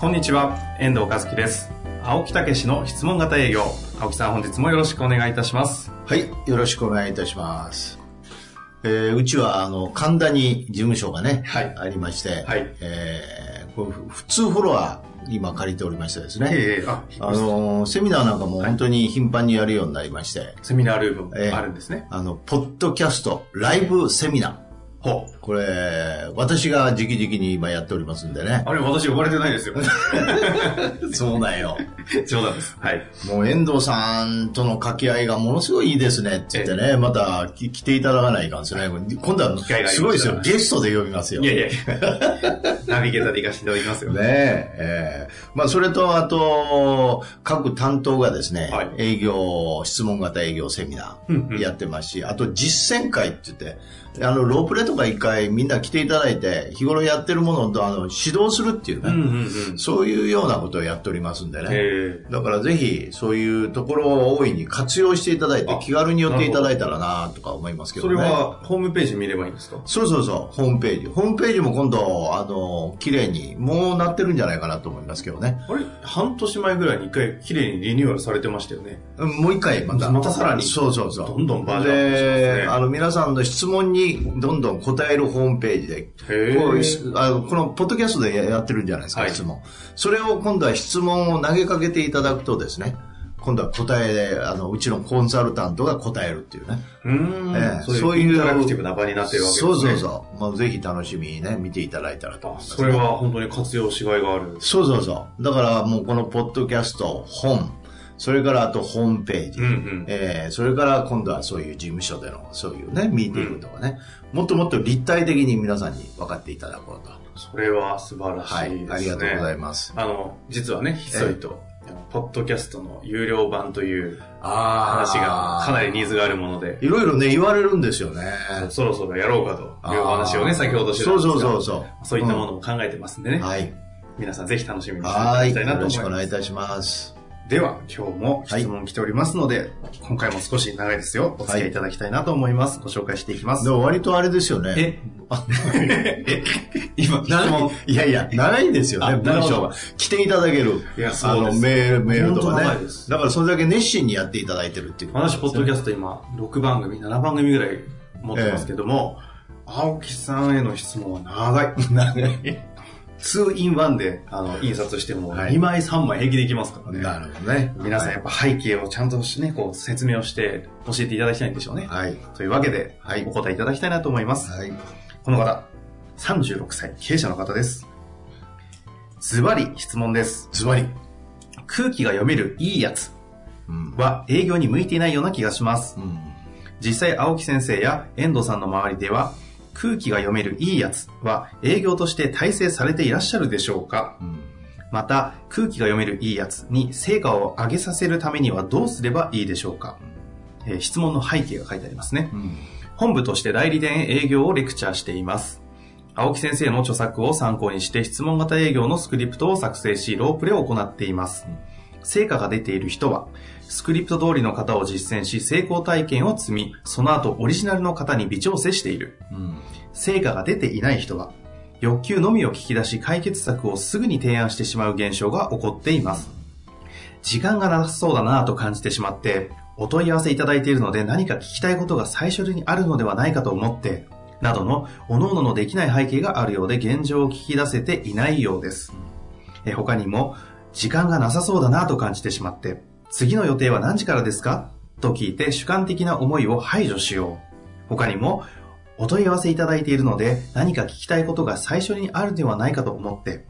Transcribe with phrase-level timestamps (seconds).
[0.00, 1.70] こんにちは、遠藤和樹です。
[2.02, 3.64] 青木武の質問型営業。
[4.00, 5.92] 青木さん、本日もよろしくお願いいたします。
[6.06, 7.98] はい、よろしくお願いいたします。
[8.82, 22.06] えーうちは、あの、神田に事務所がね、はいありまして、はいえーこれ普通フロア、今借りておりましてですね、ええあ、あの、セミナーなんかも本当に頻繁にやるようになりまして、セミナールームええあるんですね。
[22.08, 24.70] あの、ポッドキャスト、ライブセミナー。
[25.02, 25.39] ほう。
[25.40, 28.62] これ、私が直々に今やっておりますんでね。
[28.66, 29.74] あれ、私呼ばれてないですよ。
[31.12, 31.78] そうだよ。
[32.28, 32.76] 冗談です。
[32.78, 33.06] はい。
[33.26, 38.88] もう遠藤さんとの掛け合いがものすごいいいですねって言ってね、またき来ていただかないかんですね。
[38.88, 40.40] 今度はすごいですよ。
[40.42, 41.42] ゲストで呼びますよ。
[41.42, 41.68] いやいや
[42.86, 44.12] ナビゲーターで行かせていただきますよ。
[44.12, 53.78] ねえ、ええまあ、それと、あと、各担当がですね、はい営業、質問型営業セミナーやってますし、あと実践会って言って、
[54.22, 59.78] あの、ロープレとか一回みんな来ていただいて、日頃やってるものをあの指導するっていうね、うんうんうん。
[59.78, 62.24] そういうようなことをやっておりますんでね。
[62.30, 68.16] だからぜひ、そういうところを大いに活用していただいて、気軽に寄っていただいたらなとか思いますけどね。
[68.16, 71.06] それは、ホームページ見ればいいんですかそうそうそう、ホームページ。
[71.06, 75.60] ホームページも今度、あの、綺麗に、もうなってるんじゃないかなと思いますけどね。
[75.68, 79.00] あれ、半年前ぐらいに一回綺麗にリニューアルされてましたよね。
[79.18, 80.10] もう一回また。
[80.10, 81.26] またさらにそうそうそう。
[81.28, 87.18] どんどんバージョンアップしてますね、あの、皆さんの質問にどんどん答えるホームページで、へこ。
[87.18, 89.60] あのこのポッドキャストでややってるんじゃないですか、はい質問。
[89.96, 92.96] それを今度は質問を投げかけていただくとですね、
[93.40, 96.78] 今度は答えで、あの、うちのコンサルタントが答えるっていうね。
[97.04, 99.72] うーん、ええそうそういうインタラクティブな場になってるわけですね。
[99.72, 100.40] そうそうそう。
[100.40, 104.56] まあ、ぜひ楽しみにね、見ていただいたらと思いあます、それは本当に活用しがいがある。
[104.60, 105.42] そうそうそう。
[105.42, 107.72] だからもうこのポッドキャスト、本、
[108.20, 110.04] それからあとホームページ、うんうん。
[110.06, 113.98] えーそれから今度はそういう事務所でのそういうね、ミーティングとかね、
[114.34, 117.12] もっともっと立体的に皆さんに分かっていただこうと。
[117.34, 118.94] それは素晴らしはいい、ですね。
[118.94, 119.94] ありがとうございます。
[119.96, 121.62] あの、実はね、ひっそりと、
[122.10, 128.34] ポッドキャストの有料版というあ話がかなりニーズがあるもので、いろいろね、言われるんですよね。
[128.68, 132.06] そろそろやろうかというお話をね、先ほどしてたんですがそうそうそうそう。
[132.06, 133.72] そういったものも考えてますんでね、はい。
[134.18, 135.54] 皆さんぜひ楽しみにしていたはい。
[135.54, 136.30] だきたいなよろしくおと思います。
[136.30, 137.19] 願いいたします。
[137.50, 139.72] では、今日も質問来ておりますので、
[140.02, 141.34] 今回も少し長いですよ。
[141.36, 142.78] お付き合いいただきたいなと思います。
[142.78, 143.70] ご紹介していきますで。
[143.70, 144.74] も割とあれですよね。
[144.78, 144.98] え？
[146.28, 146.44] え？
[146.96, 149.74] 今、質長問いいやいや、長いんですよあね、文章なるほが。
[149.96, 150.80] 来ていただける。
[150.96, 152.88] いやあの、そうですメール、メールとかねで。
[152.88, 155.42] すだからそれだけ熱心にやっていただいてるっていうことです私、ね。
[155.42, 157.80] ポッドキャスト今、6番組、7番組ぐらい
[158.22, 159.18] 持ってますけども、
[159.66, 161.74] 青木さんへの質問は長い。
[161.90, 162.69] 長い。
[163.20, 167.00] 2 in 1で、あの、印刷しても、はい2枚3枚平気でいきますからね。
[167.00, 167.74] なるほどね。
[167.78, 171.86] 皆さんやっぱ背景をちゃんとしね、こう説明をして教えていただきたいんでしょうね。
[171.86, 172.16] はい。
[172.34, 174.50] というわけで、はいお答えいただきたいなと思います。
[174.50, 174.72] はい。
[175.22, 175.64] この方、
[176.18, 177.86] 36歳、経営者の方です。
[179.20, 180.48] ズバリ質問です。
[180.52, 180.86] ズバリ。
[181.66, 183.12] 空気が読めるいいやつ
[183.68, 183.94] うん。
[183.96, 185.96] は営業に向いていないような気がします。
[185.98, 186.18] うん。
[186.80, 189.34] 実際青木先生や遠藤さんの周りでは
[189.80, 194.16] 空気が読めるいいやつは営業として体制されていらっしゃるでしょうか？
[194.20, 194.40] うん。
[194.92, 199.98] また空気が読めるいいやつに成果を上げさせるためにはどうすればいいでしょうか、
[200.66, 202.28] えー質問の背景が書いてありますね。
[202.32, 202.58] うん。
[202.96, 205.62] 本部として代理店営業をレクチャーしています。
[206.14, 211.46] 青木先生の著作を参考にして質問型営業のスクリプトを作成し、ロープレを行っています。
[212.02, 213.28] 成果が出ている人は、
[213.70, 219.16] スクリプト通りの型を実践し、成功体験を積み、その後オリジナルの型に微調整している。
[219.30, 219.56] うん。
[219.92, 221.32] 成果が出ていない人は、
[221.80, 226.28] 欲求のみを聞き出し解決策をすぐに提案してしまう現象が起こっています。
[227.22, 234.08] 時間がなさそうだなぁと感じてしまって、お問い合わせいただいているので何か聞きたいことが最初にあるのではないかと思って、
[234.40, 238.92] などの、各々のできない背景があるようで現状を聞き出せていないようです。
[239.64, 240.34] え他にも、
[240.72, 244.70] 時間がなさそうだなぁと感じてしまって、次の予定は何時からですか？
[245.00, 247.40] と聞いて主観的な思いを排除しよ
[247.88, 247.88] う。
[247.88, 248.44] 他にも、
[248.98, 253.46] お問い合わせいただいているので何か聞きたいことが最初にあるではないかと思って、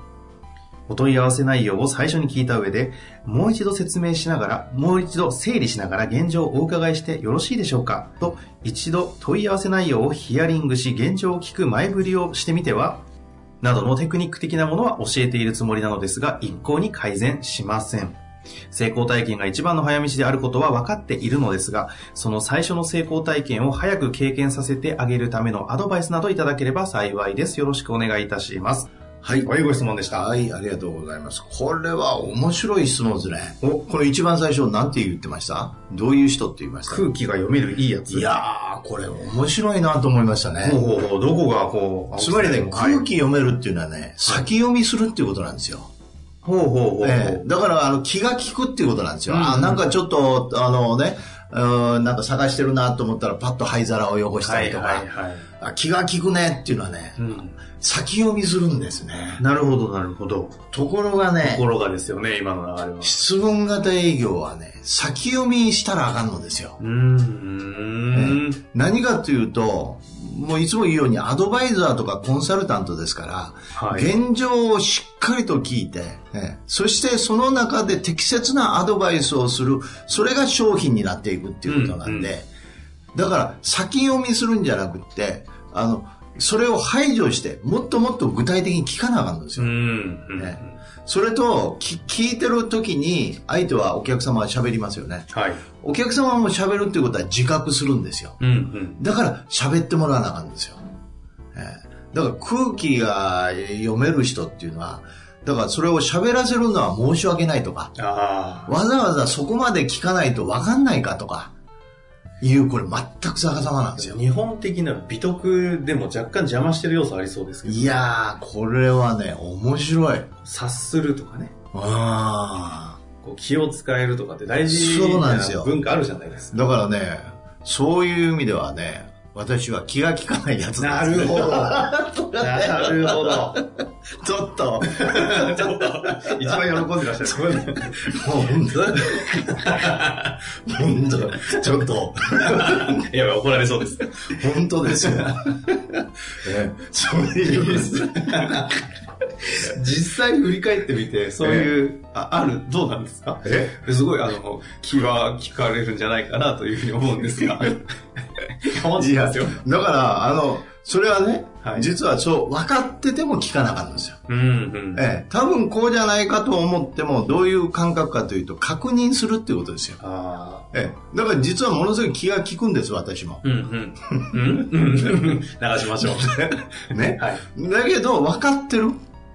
[0.88, 2.92] お問い合わせ内容を最初に聞いた上で、
[3.24, 8.10] もう一度説明しながら、もう一度整理しながら現状をお伺いしてよろしいでしょうか？
[8.18, 12.98] と、一度問い合わせ内容をヒアリングし、現状を聞く前振りをしてみては？
[13.60, 18.16] などのテクニック的なものは教えているつもりなのですが、一向に改善しません。
[18.70, 27.60] 成功体験が一番の早道であることは分かっているのですが、その最初の成功体験を早く経験させてあげるためのアドバイスなどいただければ幸いです。
[27.60, 28.88] よろしくお願いいたします。
[29.22, 29.44] はい。
[29.44, 30.22] はい、ご質問でした。
[30.22, 31.44] はい、ありがとうございます。
[31.58, 33.58] これは面白い質問ですね。
[33.60, 35.74] お、これ一番最初なんて言ってました？
[35.92, 38.18] どういう人って言いました空気が読めるいいやつ。
[38.18, 40.70] いやー、これ面白いなと思いましたね。
[40.72, 45.80] ほうほうほう、どこがこう、つまりね、はい空気読めるっていうのはね、先読みするっていうことなんですよ。
[46.40, 47.08] ほうほうほうほう。
[47.08, 49.34] ええだから、あの、気が利くっていうことなんですよ。
[49.34, 51.16] うんあ、なんかちょっと、あのね、
[51.52, 55.49] うん、なんか探してるなと思ったら、パッと灰皿を汚したりとか、はいはいはい。
[55.60, 57.50] あ気が利くねっていうのはね、うん。
[57.80, 59.14] 先読みするんですね。
[59.40, 60.50] なるほど、なるほど。
[60.70, 63.02] ところがねと、ころがですよね、今の流れは。
[63.02, 66.76] 質問型営業はね、先読みしたらあかんのですよ。
[66.80, 68.50] うーん。
[68.74, 69.98] 何かというと、
[70.36, 74.04] もういつも言うようにアドバイザーとかコンサルタントですから、はい。
[74.04, 76.02] 現状をしっかりと聞いて、
[76.32, 82.44] ええそしてその中で適切なアドバイスをする、それが商品になっていくっていうことなんで、
[83.16, 86.06] だから先読みするんじゃなくって、あの、
[86.38, 89.70] それを排除して、もっともっと具体的に聞かなあかんのですうよ。
[89.70, 89.74] ん。
[90.30, 90.70] うんね
[91.06, 95.26] それと、き聞いてる時に、相手はお客様は喋りますよね。
[95.32, 95.54] はい。
[95.82, 98.36] お客様も喋るっていうことは自覚するんですよ。
[98.40, 99.02] うんうん。
[99.02, 100.76] だから喋ってもらわなあかんんですよ。
[101.56, 105.00] ええだから空気が読める人っていうのは、
[105.44, 107.92] だからそれを喋らせるのは申し訳ないとか。
[108.68, 111.52] わざわざそこまで聞かないと分かんないかとか、
[112.42, 114.16] いう、これ全く逆さまなんですよ。
[114.16, 117.74] 日本的な美徳でも若干邪魔してる要素ありそうですけど。
[117.74, 120.20] いやー、これはね、面白い。
[120.44, 121.50] 察するとかね。
[121.74, 126.56] あこう気を使えるとかって大事なんですよ文化あるじゃないですか。
[126.56, 127.20] ーだからね、
[127.64, 131.48] そういう意味ではね、私は気が利かないやつなるほど。
[132.32, 133.54] なるほど。
[134.26, 134.80] ちょっと、
[135.56, 135.86] ちょっと、
[136.40, 137.54] 一番喜んでらっしゃる。
[137.54, 137.60] も
[138.42, 138.82] う本当
[140.74, 142.14] 本当ちょっと、
[143.12, 143.98] いや、怒られそうです。
[144.54, 145.12] 本当ですよ。
[146.48, 147.80] ええそういう、
[149.82, 153.40] 実際振り返ってみて、そういう、あある、どうなんですか？
[153.46, 157.54] えすごい、あの、気は聞かれるんじゃないかなというふうに思うんですが。
[157.64, 159.02] いや、ま
[159.32, 159.46] すよ。
[159.66, 164.16] だから、あの、それはね、はい実はそう、分かってても聞かなかったんですよ。
[164.30, 164.96] うんうん。
[164.98, 169.98] ええ、多分こうじゃないかと思っても、どういう感覚かというと、確認するっていうことですよ。
[170.00, 170.78] ああ。
[170.78, 173.42] ええ、だから実はものすごい気が利くんです、私も。
[173.44, 173.94] うんうん。
[174.32, 174.76] うんう
[175.34, 175.40] ん。
[175.40, 176.12] 流しましょ
[176.90, 176.94] う。
[176.94, 177.18] ね。
[177.20, 177.38] はい。
[177.70, 178.90] だけど、分かってる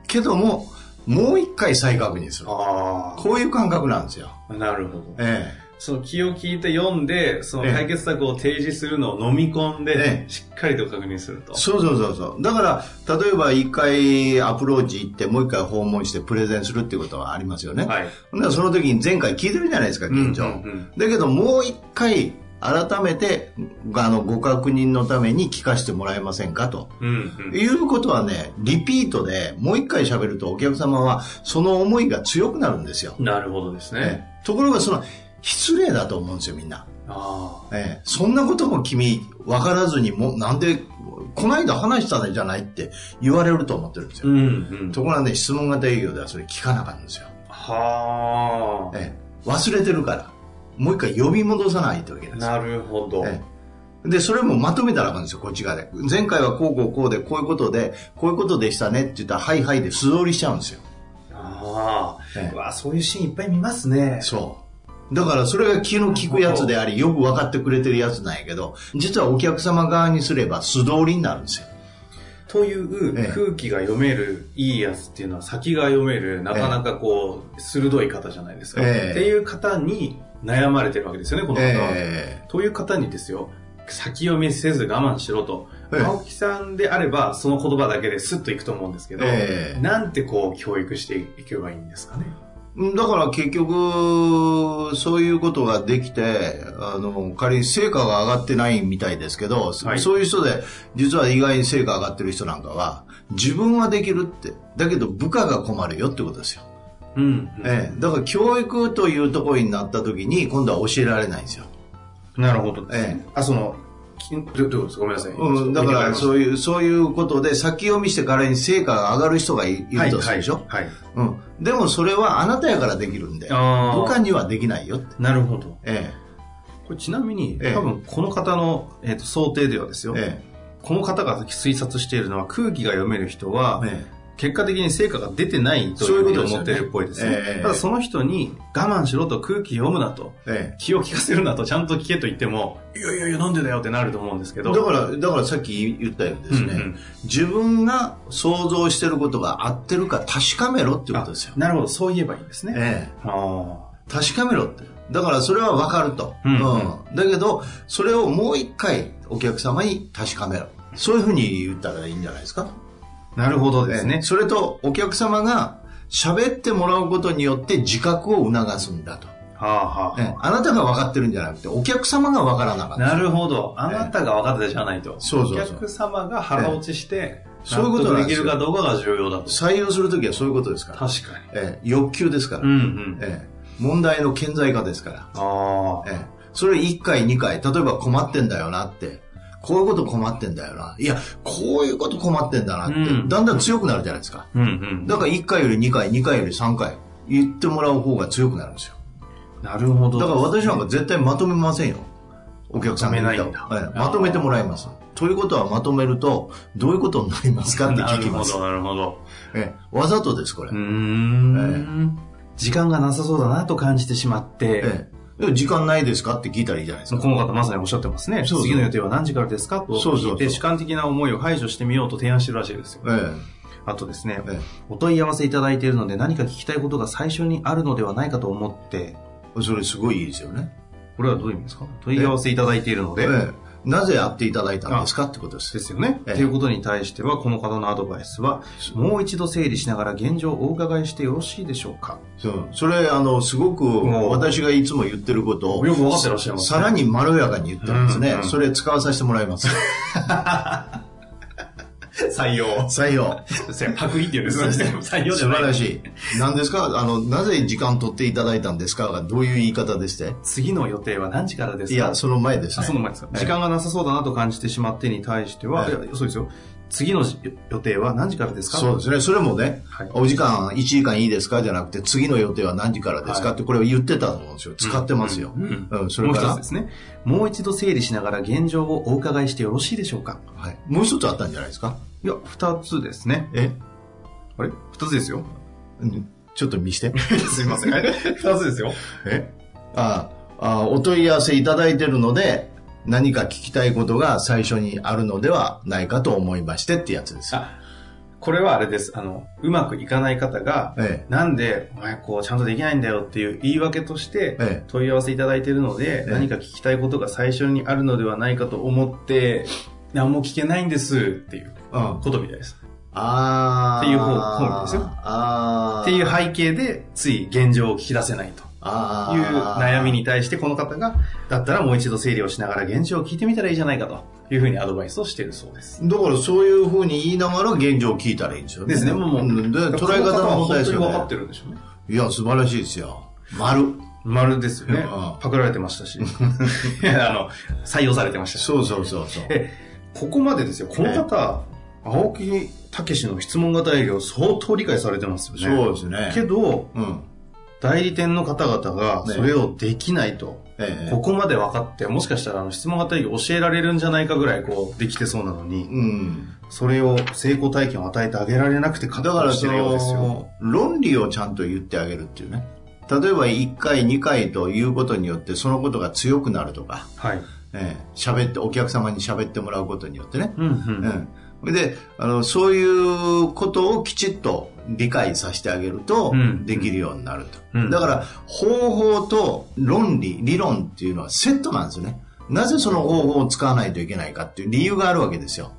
[0.07, 0.67] けども、
[1.05, 2.49] もう一回再確認する。
[2.49, 4.31] あこういう感覚なんですよ。
[4.49, 4.53] あ。
[4.53, 5.15] なるほど。
[5.19, 11.55] えその気を聞いて読んで、そのええ解決策を提示するのを飲み込んえで、えしっかりと確認するとえ。。
[11.55, 12.41] そうそうそうそう。
[12.41, 12.61] だか
[13.07, 17.85] ら、例えば一回アプローチ行って、もう一回訪問してプレゼンするっていうことはありますよね。
[17.85, 18.07] はい。
[18.51, 20.45] その時に前回聞いてるじゃないですか、現状。
[20.45, 22.33] うんうんうんだけど、もう一回、
[22.65, 23.53] 改めて、
[23.93, 26.89] あの、ご確認のために聞かせてもらえませんかと。
[27.01, 27.55] うんうん。
[27.55, 33.15] いうことはね、リピートでもう一回喋るとお客様はその思いが強くなるんですよ。
[33.19, 34.01] なるほどですね。
[34.01, 35.03] ええところがその、
[35.41, 36.85] 失礼だと思うんですよ、みんな。
[37.07, 40.83] あええそんなことも君、分からずにも、なんで、
[41.33, 42.91] こないだ話したじゃないって
[43.21, 44.27] 言われると思ってるんですあ。
[44.27, 44.33] よ。
[44.33, 44.91] うんうん。
[44.91, 47.27] ところがね、質問型営業ではそれ聞かなかったんですよ。
[47.49, 50.29] はええ忘れてるから、
[50.77, 52.39] もう一回呼び戻さないといけですよ。
[52.39, 53.25] なるほど。
[53.25, 53.55] ええ
[54.09, 55.89] で、それもまとめたらあかんですよ、こっち側で。
[55.93, 60.79] 前回はこうこうこうで、こういうことで、こういうことでしたねって言ったら、はいはいで素通りしちゃうんですよ。
[61.33, 62.53] あええあ。
[62.53, 64.19] うわ、そういうシーンいっぱい見ますね。
[64.21, 64.59] そ
[65.11, 65.15] う。
[65.15, 71.67] だからそれが気の利くやつであり、よく分かってくれてるやつなんやけど、実はお客様側にすれば素通りになるんですよ。
[72.47, 78.81] というええ空気が読めるいいやつっていうのは先が読めるなかなかこう鋭い方じゃないですか。
[78.83, 81.89] ええっていう方に悩まれてるわけですよね、この方は。
[81.93, 83.49] えという方にですよ、
[83.87, 85.67] 先読みせず我慢しろと。
[85.93, 92.25] ええ青木さんであればその言葉だけでスッといくと思うんですけど、ええなんてこう教育していけばいいんですかね？
[92.77, 93.71] えだから結局、
[94.97, 100.61] そういうことができて、あの、仮に成果が上がってないみたいですけど、はいそういう人で、
[100.93, 106.63] 実は意外に成果上がってる人なんかは、自分はできるって、だけど部下が困るよってことですよ。
[107.15, 111.65] うん、うんええだから教育というところになった時に、今度は教えられないんですよ。
[112.37, 113.25] なるほどえね。
[113.33, 113.75] あ、その、
[114.17, 114.99] きどどういうことですか？
[115.01, 115.31] ごめんなさい。
[115.33, 120.83] うん、だからうそういう、そういうことで先読みしてからに成果が上がる人がいいるとするでしょ、はい。
[120.85, 121.35] はいうん。
[121.61, 125.15] でもそれはあなたやからできるんで、あー部下にはできないよって。
[125.19, 125.77] なるほど。
[125.83, 126.13] え
[126.87, 137.61] これちなみに、ええ多分この方の、えー、と想定ではですよ、ええこの方が推察しているのは空気が読める人は、ええ結果的に成果が出てないというふうに思ってるっぽいですね。
[137.61, 144.73] ただその人に我慢しろと空気読むなと、ええ気を利かせるなとちゃんと聞けと言っても、いやいやいやなんでだよってなると思うんですけど。
[144.73, 151.53] だから、だからさっき言ったようにですね、うんうん自分が想像してることが合ってるか確かめろっていうことですよ。
[151.57, 152.73] なるほど、そう言えばいいんですね。
[152.75, 153.77] ええあ
[154.07, 154.83] 確かめろって。
[155.11, 156.35] だからそれは分かると。
[156.45, 160.67] うんだけど、それをもう一回お客様に確かめろ。
[160.95, 162.67] そういうふうに言ったらいいんじゃないですか。
[163.35, 164.15] あ、なるほどですね。
[164.15, 169.27] ええそれと、お客様が喋ってもらうことによって自覚を促すんだと。
[169.55, 173.05] はあはあええあなたが分かってるんじゃなくて、お客様が分からなかった。
[173.05, 173.73] なるほど。
[173.77, 175.15] あなたが分かってたじゃないと。
[175.19, 179.49] そうそうそうお客様が腹落ちして、そういうことできるかどうかが重要だと。
[179.49, 180.99] 採用するときはそういうことですから。
[180.99, 181.45] 確かに。
[181.53, 182.61] ええ欲求ですから。
[182.61, 183.17] うんうん。
[183.21, 185.19] ええ問題の顕在化ですから。
[185.33, 186.09] ああ。
[186.09, 189.21] ええそれ1回2回、例えば困ってんだよなって。
[189.65, 190.95] こういうこと困ってんだよな。
[190.99, 192.95] いや、こういうこと困ってんだなって。
[192.95, 194.45] うんだんだん強くなるじゃないですか。
[194.53, 195.07] うんうん。
[195.07, 198.95] だから1回より2回、2回より3回言ってもらう方が強くなるんですよ。
[199.63, 200.19] なるほど。
[200.19, 201.95] だから私なんか絶対まとめませんよ。
[202.69, 204.87] お客さんが言ったまとめないまとめてもらいます。
[205.15, 208.59] ということはまとめると、どういうことになりますかって聞きます。
[208.59, 209.17] なるほど、なるほど。
[209.55, 210.71] ええわざとです、これ。
[210.71, 212.19] うーん。
[212.57, 215.09] 時間がなさそうだなと感じてしまって、え
[215.53, 217.21] 時間ないですかって聞いたらいいじゃないですか。
[217.21, 218.45] この方まさにおっしゃってますね。
[218.45, 223.01] そうそう次の予定は何時からですかと聞いて、主観的な思いを排除してみようと提案してるらしいですよ。
[223.07, 223.33] え
[223.85, 229.15] あとですね、ええお問い合わせいただいているので何か聞きたいことが最初にあるのではないかと思って、
[229.57, 230.73] えそれすごいいいですよね。
[231.17, 231.85] これはどういう意味ですか？
[232.01, 235.73] 問い合わせいただいているので、ええなぜやっていただいたんですかってことです。
[235.73, 236.21] ですよね。
[236.25, 238.61] ええということに対しては、この方のアドバイスは、
[238.93, 242.17] もう一度整理しながら現状をお伺いしてよろしいでしょうか？
[242.37, 248.31] そうそれ、あの、すごくお私がいつも言ってることを、よくわかってらっしゃいますねさらにまろやかに言ってるんですね。
[248.31, 249.67] うんうんそれ使わさせてもらいます。
[252.31, 252.65] 採用。
[252.89, 253.43] 採用。
[253.97, 254.85] パクリっていうんですね。
[255.01, 255.57] 採用じ素ゃない。
[255.59, 256.01] 晴らしい。
[256.39, 256.85] 何ですか？
[256.97, 259.07] あの、なぜ時間取っていただいたんですか？
[259.07, 260.33] がどういう言い方でして？
[260.43, 261.95] 次の予定は何時からですか？
[261.95, 262.87] いや、その前ですあ、ね。
[262.87, 263.29] その前ですか。
[263.33, 266.49] ええ時間がなさそうだなと感じてしまってに対しては、ええいやそうですよ。
[266.89, 267.23] 次の
[267.69, 268.77] 予定は何時からですか？
[268.77, 269.19] そうですね。
[269.21, 271.61] それもね、はいお時間1時間いいですか？
[271.63, 274.75] じゃなくて、次の予定は何時からですか、はいってこれを言ってたと思うんですよ。
[274.77, 275.51] 使ってますよ。
[275.55, 276.89] うんうんそれもうから一つですね。
[277.25, 280.39] もう一度整理しながら現状をお伺いしてよろしいでしょうか？
[280.55, 280.77] はい。
[280.87, 281.97] もう一つあったんじゃないですか？
[282.23, 283.49] いや、二つですね。
[283.53, 283.71] え？
[284.57, 284.69] あれ？
[284.93, 285.41] 二つですよ。
[286.01, 287.11] うんちょっと見して。
[287.19, 287.93] すいません。
[288.37, 288.93] 二つですよ。
[289.25, 289.51] え？
[289.95, 292.71] ああ、お問い合わせいただいてるので、
[293.05, 297.55] 何か聞きたいことが最初にあるのではないかと思いましてってやつです。
[297.55, 297.79] あ、
[298.39, 299.11] これはあれです。
[299.15, 309.65] あの、うまくいかない方が、えなんで、お前こう、ちゃんとできないんだよっていう言い訳として、ええ問い合わせいただいているので、ええ何か聞きたいことが最初にあるのではないかと思って、
[310.13, 311.97] 何も聞けないんですっていうえ。
[311.97, 312.21] うん。
[312.21, 312.77] ことみたいです。
[313.13, 314.01] ああ。
[314.01, 316.01] っていう方方面ですよああ。
[316.03, 318.64] っていう背景で、つい現状を聞き出せないと。
[318.85, 321.15] 悩みに対して、この方が、
[321.49, 326.07] だったらもう一度整理をしながら現状を聞いてみたらいいじゃないかというふうにアドバイスをしているそうです。
[326.07, 328.93] だからそういうふうに言いながら現状を聞いたらいいんですよね。
[328.93, 329.13] ですね。
[329.13, 331.35] もう、もんで、捉え方の問題ですよね分かって。
[331.35, 331.77] るんでしょうね。
[332.09, 333.29] いや、素晴らしいですよ。
[333.57, 333.93] 丸。
[334.23, 335.07] 丸ですよねうん。
[335.39, 336.19] パクられてましたし。
[336.19, 337.49] あの、
[337.85, 338.63] 採用されてましたし。
[338.63, 339.43] そうそうそうそう。
[339.49, 339.71] え、
[340.13, 340.87] ここまでですよ。
[340.87, 341.63] この方、
[342.03, 345.77] 青木武の質問型営業相当理解されてますよね。
[345.77, 346.31] そうですね。
[346.33, 347.19] けど、うん。
[347.81, 350.63] 代理店の方々がそれをできないと。
[350.77, 356.49] ええここまで分かって、もしかしたらあの質問型営業教えられるんじゃないかぐらいこうできてそうなのに、うん。
[356.69, 360.15] それを成功体験を与えてあげられなくてだ葛からそ藤してるようですよ。
[360.15, 362.65] の、論理をちゃんと言ってあげるっていうね。
[363.09, 367.41] 例えば1回2回ということによってそのことが強くなるとか、はい。
[367.73, 370.53] ええ喋って、お客様に喋ってもらうことによってね。
[370.57, 371.27] うんう。
[371.63, 371.73] うんん。
[371.73, 377.59] で、あの、そういうことをきちっと理解させてあげるとうん、できるようになると。
[377.73, 382.21] うんだから、方法と論理、理論っていうのはセットなんですよね。
[382.49, 385.71] なぜその方法を使わないといけないかっていう理由があるわけですよ。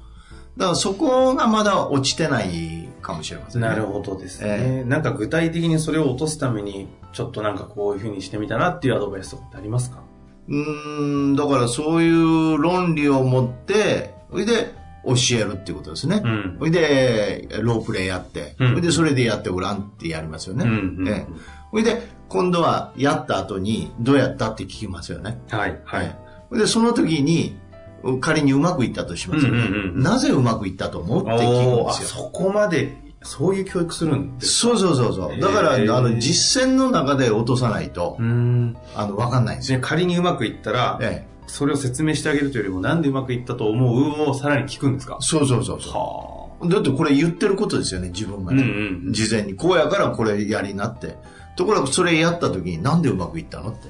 [0.56, 3.68] だからそこがまだ落ちてないかもしれませんね。
[3.68, 10.02] なるほどですね、えなんか具体的にそれを落とすために、ちょっとなんかこういうふうにしてみたらっていうアドバイスとかってありますか？
[10.48, 14.75] うーん、だからそういう論理を持って、それで
[15.06, 16.20] 教えるっていうことですね。
[16.25, 20.64] うんそれで、ロープレイやって、うんそれでそれでやってごらんってやりますよね。
[20.64, 25.40] うんうんええそれで、今度はやった後に、どうやったって聞きますよね。
[25.50, 26.16] はい、はい。
[26.48, 27.56] それで、その時に、
[28.20, 29.58] 仮にうまくいったとしますよね。
[29.58, 32.08] うんうんうんなぜうまくいったと思うって聞くんですよ。
[32.08, 35.40] そこまで、そういう教育するんですそうそうそうそう。
[35.40, 38.76] だから、あの、実践の中で落とさないとう、ん。
[38.94, 39.78] あの、わかんないんですよ。
[39.80, 41.36] で仮にうまくいったら、ええ。
[41.47, 45.17] それを説明してあげるというよりも、なんでうまくいったと思うをさらに聞くんですか？
[45.21, 46.67] そうそうそうそう。
[46.67, 48.62] はだってこれ言ってることですよね、自分がね。
[48.62, 49.55] うんうん事前に。
[49.55, 51.17] こうやからこれやりなって。
[51.57, 53.88] ところがそれやった時になんでうまくいったのって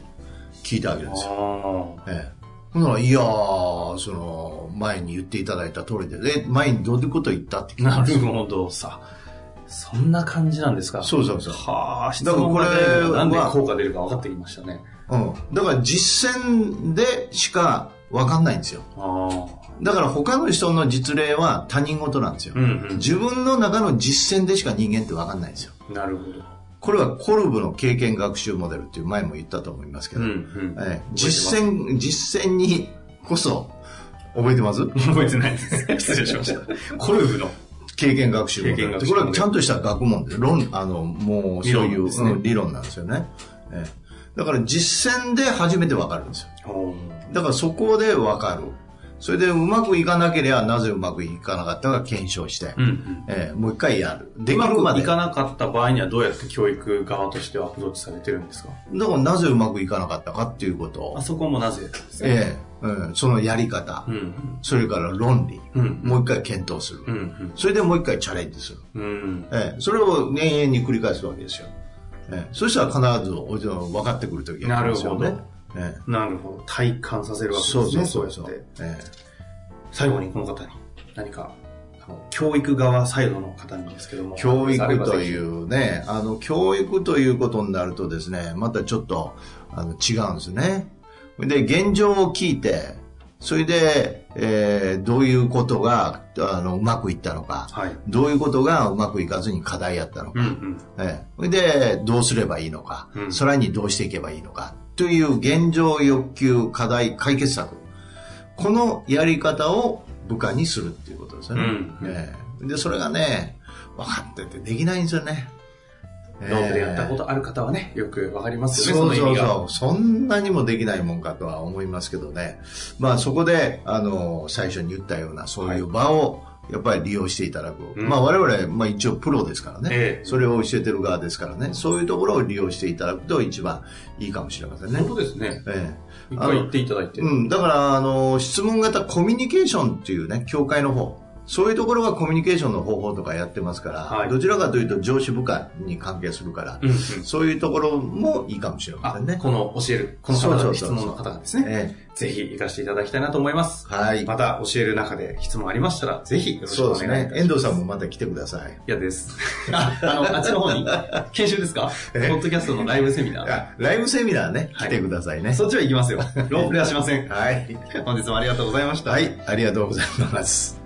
[0.62, 1.96] 聞いたわけですよ。
[2.06, 2.36] あええ。
[2.72, 7.90] ほんなら、いやー、その、前に言っていただいた通りで、え、前にどういうこと言ったって聞いあ。
[7.90, 9.00] なたんですよるほどさ。
[9.66, 11.02] そんな感じなんですか？
[11.02, 12.64] そうそうそうはあ、質だからこれ
[13.10, 14.80] なんでは効果出るか分かってきましたね。
[15.10, 15.34] うん。
[15.54, 18.82] だから実践でしかわかんないんですよ。
[19.82, 22.54] だから他の人の実例は他人事なんですよ。
[22.56, 22.96] うんうん。
[22.96, 25.72] 自分の中の実践でしか人間ってわかんないんですよ。
[25.92, 26.56] なるほど。
[26.80, 30.76] これはコルブの経験学習モデルっていう前も言ったと思いますけど、うんうん。
[30.78, 32.88] ええ実践、実践に
[33.24, 33.70] こそ、
[34.34, 34.86] 覚えてます？
[35.06, 35.86] 覚えてないです。
[35.98, 36.96] 失礼しました。
[36.98, 37.50] コルブの。
[37.96, 43.26] 経験学習モデルこれはちゃんとした学問で、論、あの、もうそういう理論ねうん理論なんですよね。
[43.72, 44.05] ええ
[44.36, 46.94] だから実践で初めてわかるんですよ。
[47.32, 48.64] だからそこでわかる。
[49.18, 53.24] それでうまくいかなければなぜうまくいかなかったか検証して、うんうん。
[53.28, 54.30] ええもう一回やる。
[54.36, 55.00] できるできるまで。
[55.00, 58.68] いかなかった場合にはどうやって教育側としてはアプローチされてるんですか？
[58.92, 62.28] だからなぜうまくいかなかったかっていうことをあ、そこもなぜですね。
[62.28, 65.82] ええうん、そのやり方、うんそれから論理、うん。
[65.82, 66.00] うん。
[66.04, 67.04] もう一回検討する。
[67.06, 67.52] うんうん。
[67.56, 68.78] それでもう一回チャレンジする。
[68.96, 69.46] うん。
[69.50, 71.68] ええそれを延々に繰り返すわけですよ。
[72.30, 75.36] ええそしたら必ずおじ分かってくるときがあるんですよね。
[75.76, 76.62] ええなるほど。
[76.66, 77.86] 体感させるわけですそね。
[77.86, 78.66] うそうそうそうやって。
[78.80, 78.98] え
[79.92, 80.68] 最後にこの方に
[81.14, 81.52] 何か、
[82.30, 84.36] 教育側サイドの方にですけども。
[84.36, 85.20] え教育とう。
[85.22, 89.34] いうね、あの、教育ということになるとですね、またちょっと
[89.70, 90.88] あの違うんですね。
[91.38, 92.94] で、現状を聞いて、
[93.40, 97.96] それで、えーどういうことがあのうまくいったのか、はい。
[98.08, 100.78] どういうことがうまくいかずに課題やったのか、うんうん。
[100.98, 107.76] ええ、それで、どうすればいいのか、うんさらにどうしていけばいいのか、という現状欲求、課題、解決策。
[108.56, 111.62] このやり方を部下にするっていうことですよね。
[111.64, 113.58] うんええで、それがね、
[113.96, 115.48] 分かっててできないんですよね。
[116.40, 119.46] ロープでやったことある方はね、よくわかりますそうよね、その意味が。
[119.46, 119.94] そうそう。
[119.94, 122.60] そんなにもできないもんかとは思いますけどね。
[122.98, 127.82] まあそこで、あの、最初に言ったようなそういう場を、やっぱり利用していただく。
[127.94, 129.88] うんまあ我々、まあ一応プロですからね。
[129.92, 131.70] ええそれを教えてる側ですからね。
[131.72, 133.82] そういうところを利用していただくと一番
[134.18, 134.98] いいかもしれませんね。
[134.98, 135.62] 本当ですね。
[135.66, 137.20] ええ一回言っていただいて。
[137.20, 137.48] うん。
[137.48, 141.20] だから、あの、質問型コミュニケーションっていうね、協会の方。
[141.46, 146.96] そういうところがコミュニケーションの方法とかやってますから、はいどちらかというと上司部下に関係するから、うんうん。
[146.96, 149.38] そういうところもいいかもしれまあせんね。
[149.40, 153.86] この教える、この方そうそうそうの質問の方がですね、えぜひ活かしていただきたいなと思います。
[153.92, 154.24] えはい。
[154.24, 157.24] また教える中で質問ありましたら、ぜひよろしくそうですお願いし。
[157.26, 157.34] ます。
[157.36, 158.78] ね遠藤さんもまた来てください。
[158.88, 159.36] 嫌です。
[159.72, 160.86] あ、 あの、あっちの方に、
[161.32, 161.90] 研修ですか？
[162.12, 163.52] ポえッドキャストのライブセミナー。
[163.52, 165.52] あライブセミナーね、はい来てくださいね。
[165.54, 166.18] そっちは行きますよ。
[166.48, 167.28] ロープレはしません。
[167.28, 167.76] はい。
[168.04, 169.10] 本日もありがとうございました。
[169.10, 170.85] はい、ありがとうございます。